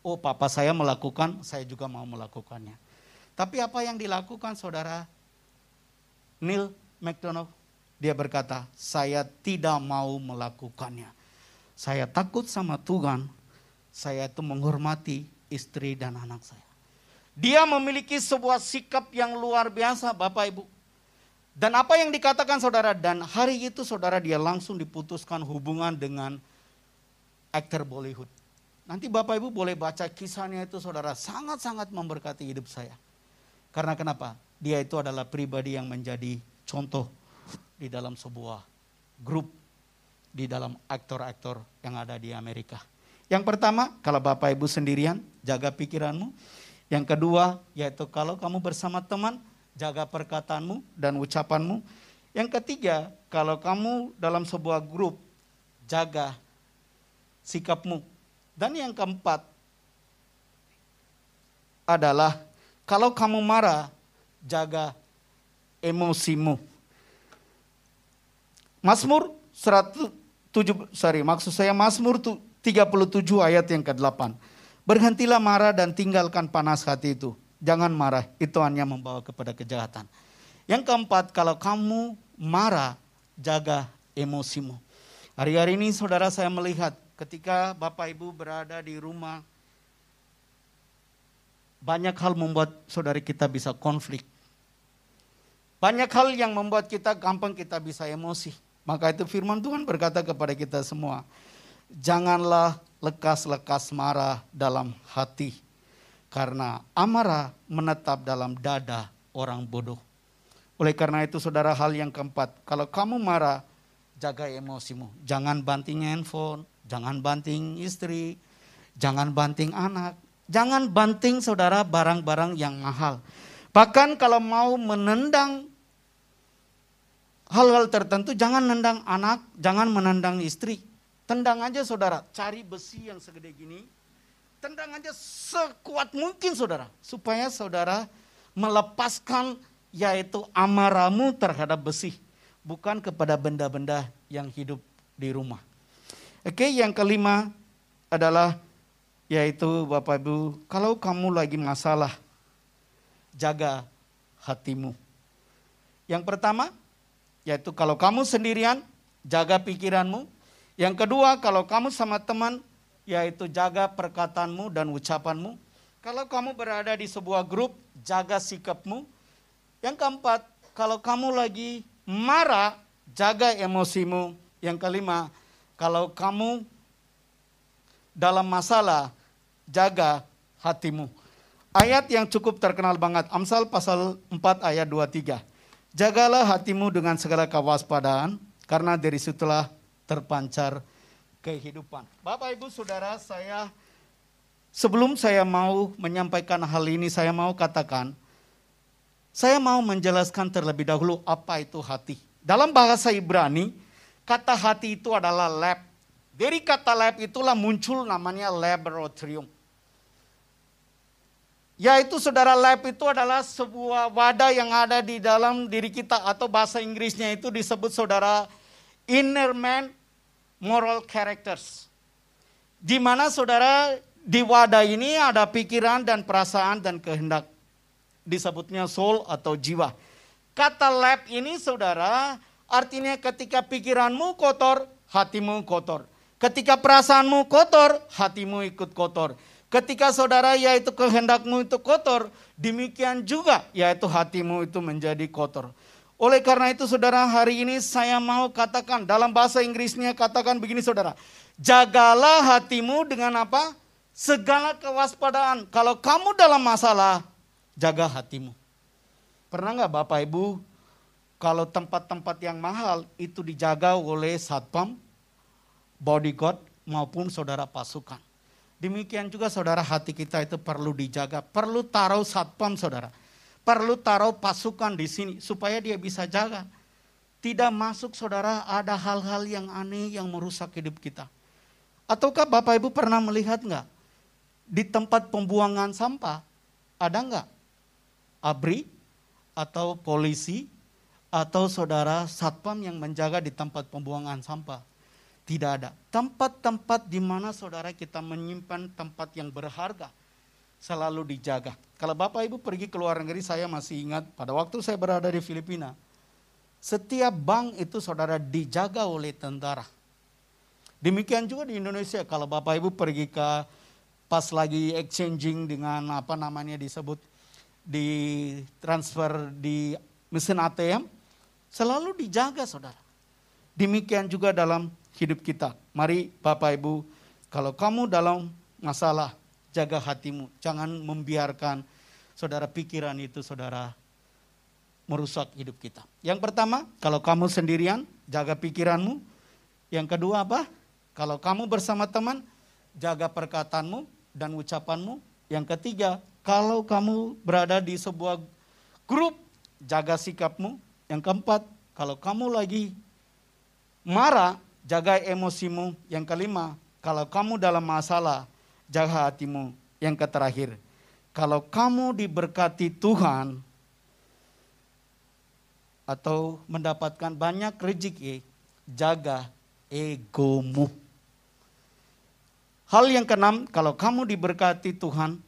[0.00, 2.74] oh papa saya melakukan, saya juga mau melakukannya.
[3.36, 5.04] Tapi apa yang dilakukan saudara?
[6.40, 7.52] Neil McDonald,
[8.00, 11.12] dia berkata, saya tidak mau melakukannya.
[11.76, 13.28] Saya takut sama Tuhan,
[13.92, 16.64] saya itu menghormati istri dan anak saya.
[17.36, 20.62] Dia memiliki sebuah sikap yang luar biasa Bapak Ibu.
[21.54, 26.40] Dan apa yang dikatakan saudara, dan hari itu saudara dia langsung diputuskan hubungan dengan
[27.50, 28.30] aktor Bollywood.
[28.86, 32.94] Nanti Bapak Ibu boleh baca kisahnya itu saudara sangat-sangat memberkati hidup saya.
[33.70, 34.34] Karena kenapa?
[34.58, 37.06] Dia itu adalah pribadi yang menjadi contoh
[37.78, 38.66] di dalam sebuah
[39.22, 39.46] grup
[40.30, 42.78] di dalam aktor-aktor yang ada di Amerika.
[43.30, 46.34] Yang pertama, kalau Bapak Ibu sendirian, jaga pikiranmu.
[46.90, 49.38] Yang kedua, yaitu kalau kamu bersama teman,
[49.76, 51.82] jaga perkataanmu dan ucapanmu.
[52.30, 55.18] Yang ketiga, kalau kamu dalam sebuah grup,
[55.90, 56.38] jaga
[57.42, 58.02] sikapmu.
[58.54, 59.42] Dan yang keempat
[61.88, 62.38] adalah
[62.86, 63.90] kalau kamu marah,
[64.46, 64.94] jaga
[65.82, 66.58] emosimu.
[68.80, 72.66] Mazmur 107 sorry, maksud saya Mazmur 37
[73.40, 74.32] ayat yang ke-8.
[74.88, 77.36] Berhentilah marah dan tinggalkan panas hati itu.
[77.60, 80.08] Jangan marah, itu hanya membawa kepada kejahatan.
[80.64, 82.96] Yang keempat, kalau kamu marah,
[83.36, 84.80] jaga emosimu.
[85.36, 89.44] Hari-hari ini saudara saya melihat ketika Bapak Ibu berada di rumah,
[91.80, 94.24] banyak hal membuat saudari kita bisa konflik.
[95.80, 98.52] Banyak hal yang membuat kita gampang kita bisa emosi.
[98.84, 101.24] Maka itu firman Tuhan berkata kepada kita semua,
[101.88, 105.56] janganlah lekas-lekas marah dalam hati,
[106.30, 109.98] karena amarah menetap dalam dada orang bodoh.
[110.80, 113.60] Oleh karena itu saudara hal yang keempat, kalau kamu marah,
[114.16, 115.12] jaga emosimu.
[115.26, 118.40] Jangan banting handphone, jangan banting istri,
[118.96, 120.16] jangan banting anak,
[120.48, 123.20] jangan banting saudara barang-barang yang mahal.
[123.76, 125.68] Bahkan kalau mau menendang
[127.50, 130.80] hal-hal tertentu, jangan nendang anak, jangan menendang istri.
[131.28, 133.86] Tendang aja saudara, cari besi yang segede gini,
[134.60, 136.86] tendang aja sekuat mungkin saudara.
[137.00, 138.06] Supaya saudara
[138.52, 139.56] melepaskan
[139.90, 142.14] yaitu amarahmu terhadap besi
[142.62, 144.78] bukan kepada benda-benda yang hidup
[145.16, 145.58] di rumah.
[146.44, 147.50] Oke, yang kelima
[148.12, 148.60] adalah
[149.26, 152.12] yaitu Bapak Ibu, kalau kamu lagi masalah,
[153.32, 153.86] jaga
[154.42, 154.92] hatimu.
[156.10, 156.74] Yang pertama,
[157.46, 158.82] yaitu kalau kamu sendirian,
[159.22, 160.26] jaga pikiranmu.
[160.74, 162.58] Yang kedua, kalau kamu sama teman,
[163.10, 165.58] yaitu jaga perkataanmu dan ucapanmu.
[165.98, 167.74] Kalau kamu berada di sebuah grup,
[168.06, 169.04] jaga sikapmu.
[169.82, 172.78] Yang keempat, kalau kamu lagi marah,
[173.10, 174.38] jaga emosimu.
[174.62, 175.28] Yang kelima,
[175.74, 176.62] kalau kamu
[178.14, 179.12] dalam masalah,
[179.66, 180.22] jaga
[180.62, 181.10] hatimu.
[181.70, 185.42] Ayat yang cukup terkenal banget, Amsal pasal 4 ayat 23.
[185.90, 188.38] Jagalah hatimu dengan segala kewaspadaan,
[188.70, 189.66] karena dari situlah
[190.06, 190.82] terpancar
[191.40, 192.04] kehidupan.
[192.20, 193.72] Bapak, Ibu, Saudara, saya
[194.70, 198.14] sebelum saya mau menyampaikan hal ini, saya mau katakan,
[199.32, 202.20] saya mau menjelaskan terlebih dahulu apa itu hati.
[202.40, 203.72] Dalam bahasa Ibrani,
[204.24, 205.80] kata hati itu adalah lab.
[206.36, 209.44] Dari kata lab itulah muncul namanya laboratorium.
[211.80, 216.76] Yaitu saudara lab itu adalah sebuah wadah yang ada di dalam diri kita atau bahasa
[216.76, 218.44] Inggrisnya itu disebut saudara
[219.08, 219.88] inner man
[220.60, 221.88] moral characters.
[222.78, 227.48] Di mana saudara di wadah ini ada pikiran dan perasaan dan kehendak
[228.24, 229.96] disebutnya soul atau jiwa.
[230.52, 232.36] Kata lab ini saudara
[232.68, 236.04] artinya ketika pikiranmu kotor, hatimu kotor.
[236.40, 239.36] Ketika perasaanmu kotor, hatimu ikut kotor.
[239.70, 245.70] Ketika saudara yaitu kehendakmu itu kotor, demikian juga yaitu hatimu itu menjadi kotor.
[246.20, 251.16] Oleh karena itu saudara hari ini saya mau katakan dalam bahasa Inggrisnya katakan begini saudara.
[251.56, 253.72] Jagalah hatimu dengan apa?
[254.12, 255.64] Segala kewaspadaan.
[255.72, 257.24] Kalau kamu dalam masalah,
[257.72, 258.52] jaga hatimu.
[259.48, 260.60] Pernah nggak Bapak Ibu
[261.40, 265.00] kalau tempat-tempat yang mahal itu dijaga oleh satpam,
[265.96, 268.20] bodyguard maupun saudara pasukan.
[268.76, 273.08] Demikian juga saudara hati kita itu perlu dijaga, perlu taruh satpam saudara.
[273.60, 276.64] Perlu taruh pasukan di sini supaya dia bisa jaga.
[277.40, 281.28] Tidak masuk saudara ada hal-hal yang aneh yang merusak hidup kita.
[282.04, 283.86] Ataukah Bapak Ibu pernah melihat nggak?
[284.70, 286.44] Di tempat pembuangan sampah,
[287.00, 287.46] ada nggak
[288.44, 288.88] ABRI
[289.56, 290.68] atau polisi
[291.30, 294.82] atau saudara satpam yang menjaga di tempat pembuangan sampah.
[295.48, 295.90] Tidak ada.
[296.12, 300.12] Tempat-tempat di mana saudara kita menyimpan tempat yang berharga
[300.80, 301.76] selalu dijaga.
[302.00, 305.38] Kalau Bapak Ibu pergi ke luar negeri, saya masih ingat pada waktu saya berada di
[305.44, 305.92] Filipina,
[306.80, 309.84] setiap bank itu saudara dijaga oleh tentara.
[310.96, 313.48] Demikian juga di Indonesia, kalau Bapak Ibu pergi ke
[314.30, 317.20] pas lagi exchanging dengan apa namanya disebut
[317.84, 318.08] di
[318.80, 319.92] transfer di
[320.32, 321.04] mesin ATM
[321.68, 322.96] selalu dijaga saudara.
[323.76, 325.72] Demikian juga dalam hidup kita.
[325.92, 327.02] Mari Bapak Ibu,
[327.50, 329.39] kalau kamu dalam masalah,
[329.70, 330.50] jaga hatimu.
[330.58, 331.82] Jangan membiarkan
[332.34, 333.94] saudara pikiran itu saudara
[335.10, 336.06] merusak hidup kita.
[336.22, 339.18] Yang pertama, kalau kamu sendirian, jaga pikiranmu.
[339.90, 340.70] Yang kedua apa?
[341.18, 342.46] Kalau kamu bersama teman,
[342.94, 345.18] jaga perkataanmu dan ucapanmu.
[345.50, 348.38] Yang ketiga, kalau kamu berada di sebuah
[349.10, 349.34] grup,
[349.82, 350.78] jaga sikapmu.
[351.10, 351.66] Yang keempat,
[351.98, 352.94] kalau kamu lagi
[354.06, 355.98] marah, jaga emosimu.
[356.06, 358.46] Yang kelima, kalau kamu dalam masalah,
[358.90, 359.72] jaga hatimu.
[360.02, 360.70] Yang terakhir,
[361.30, 363.62] kalau kamu diberkati Tuhan
[366.04, 368.42] atau mendapatkan banyak rezeki,
[368.90, 369.46] jaga
[369.86, 370.90] egomu.
[372.90, 375.38] Hal yang keenam, kalau kamu diberkati Tuhan,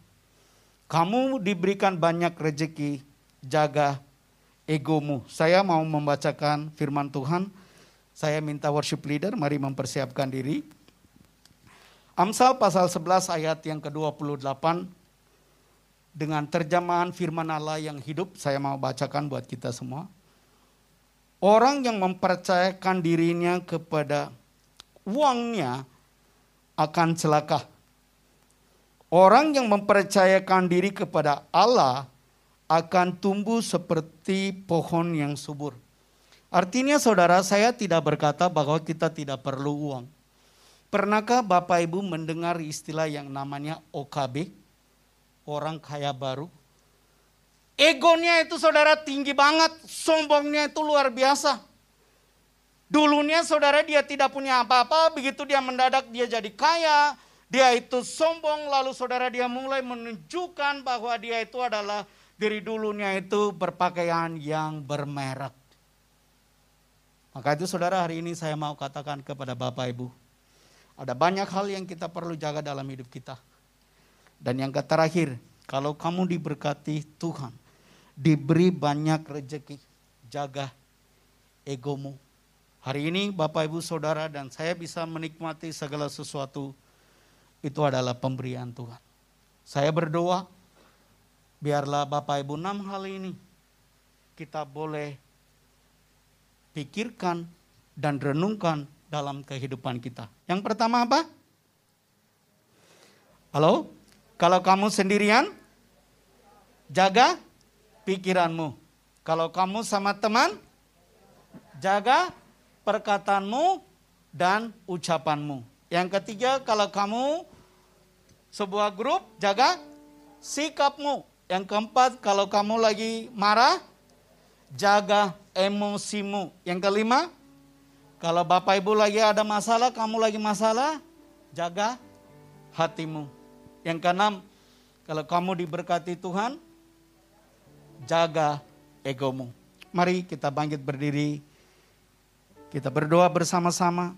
[0.87, 3.03] kamu diberikan banyak rezeki,
[3.43, 3.99] jaga
[4.71, 5.27] egomu.
[5.27, 7.51] Saya mau membacakan firman Tuhan.
[8.15, 10.63] Saya minta worship leader, mari mempersiapkan diri.
[12.13, 14.85] Amsal pasal 11 ayat yang ke-28
[16.13, 20.05] dengan terjemahan firman Allah yang hidup, saya mau bacakan buat kita semua.
[21.41, 24.29] Orang yang mempercayakan dirinya kepada
[25.09, 25.89] uangnya
[26.77, 27.65] akan celaka.
[29.09, 32.13] Orang yang mempercayakan diri kepada Allah
[32.69, 35.77] akan tumbuh seperti pohon yang subur.
[36.53, 40.05] Artinya saudara, saya tidak berkata bahwa kita tidak perlu uang.
[40.93, 44.53] Pernahkah Bapak Ibu mendengar istilah yang namanya OKB?
[45.49, 46.53] Orang kaya baru.
[47.81, 51.65] Egonya itu saudara tinggi banget, sombongnya itu luar biasa.
[52.93, 57.17] Dulunya saudara dia tidak punya apa-apa, begitu dia mendadak dia jadi kaya,
[57.49, 62.05] dia itu sombong, lalu saudara dia mulai menunjukkan bahwa dia itu adalah
[62.37, 65.57] diri dulunya itu berpakaian yang bermerek.
[67.33, 70.13] Maka itu saudara hari ini saya mau katakan kepada Bapak Ibu,
[70.97, 73.39] ada banyak hal yang kita perlu jaga dalam hidup kita.
[74.43, 77.55] Dan yang terakhir, kalau kamu diberkati Tuhan,
[78.19, 79.79] diberi banyak rejeki.
[80.33, 80.73] Jaga
[81.69, 82.17] egomu.
[82.83, 86.75] Hari ini Bapak Ibu Saudara dan saya bisa menikmati segala sesuatu
[87.63, 88.99] itu adalah pemberian Tuhan.
[89.63, 90.49] Saya berdoa
[91.63, 93.33] biarlah Bapak Ibu enam hal ini
[94.35, 95.15] kita boleh
[96.75, 97.47] pikirkan
[97.95, 100.25] dan renungkan dalam kehidupan kita.
[100.49, 101.29] Yang pertama apa?
[103.53, 103.93] Halo?
[104.41, 105.53] Kalau kamu sendirian,
[106.89, 107.37] jaga
[108.09, 108.73] pikiranmu.
[109.21, 110.57] Kalau kamu sama teman,
[111.77, 112.33] jaga
[112.89, 113.85] perkataanmu
[114.33, 115.61] dan ucapanmu.
[115.93, 117.45] Yang ketiga, kalau kamu
[118.49, 119.77] sebuah grup, jaga
[120.41, 121.29] sikapmu.
[121.53, 123.77] Yang keempat, kalau kamu lagi marah,
[124.73, 126.49] jaga emosimu.
[126.65, 127.29] Yang kelima,
[128.23, 131.03] kalau Bapak Ibu lagi ada masalah, kamu lagi masalah,
[131.51, 131.99] jaga
[132.71, 133.27] hatimu.
[133.83, 134.39] Yang keenam,
[135.03, 136.55] kalau kamu diberkati Tuhan,
[138.07, 138.63] jaga
[139.03, 139.51] egomu.
[139.91, 141.43] Mari kita bangkit berdiri.
[142.71, 144.15] Kita berdoa bersama-sama.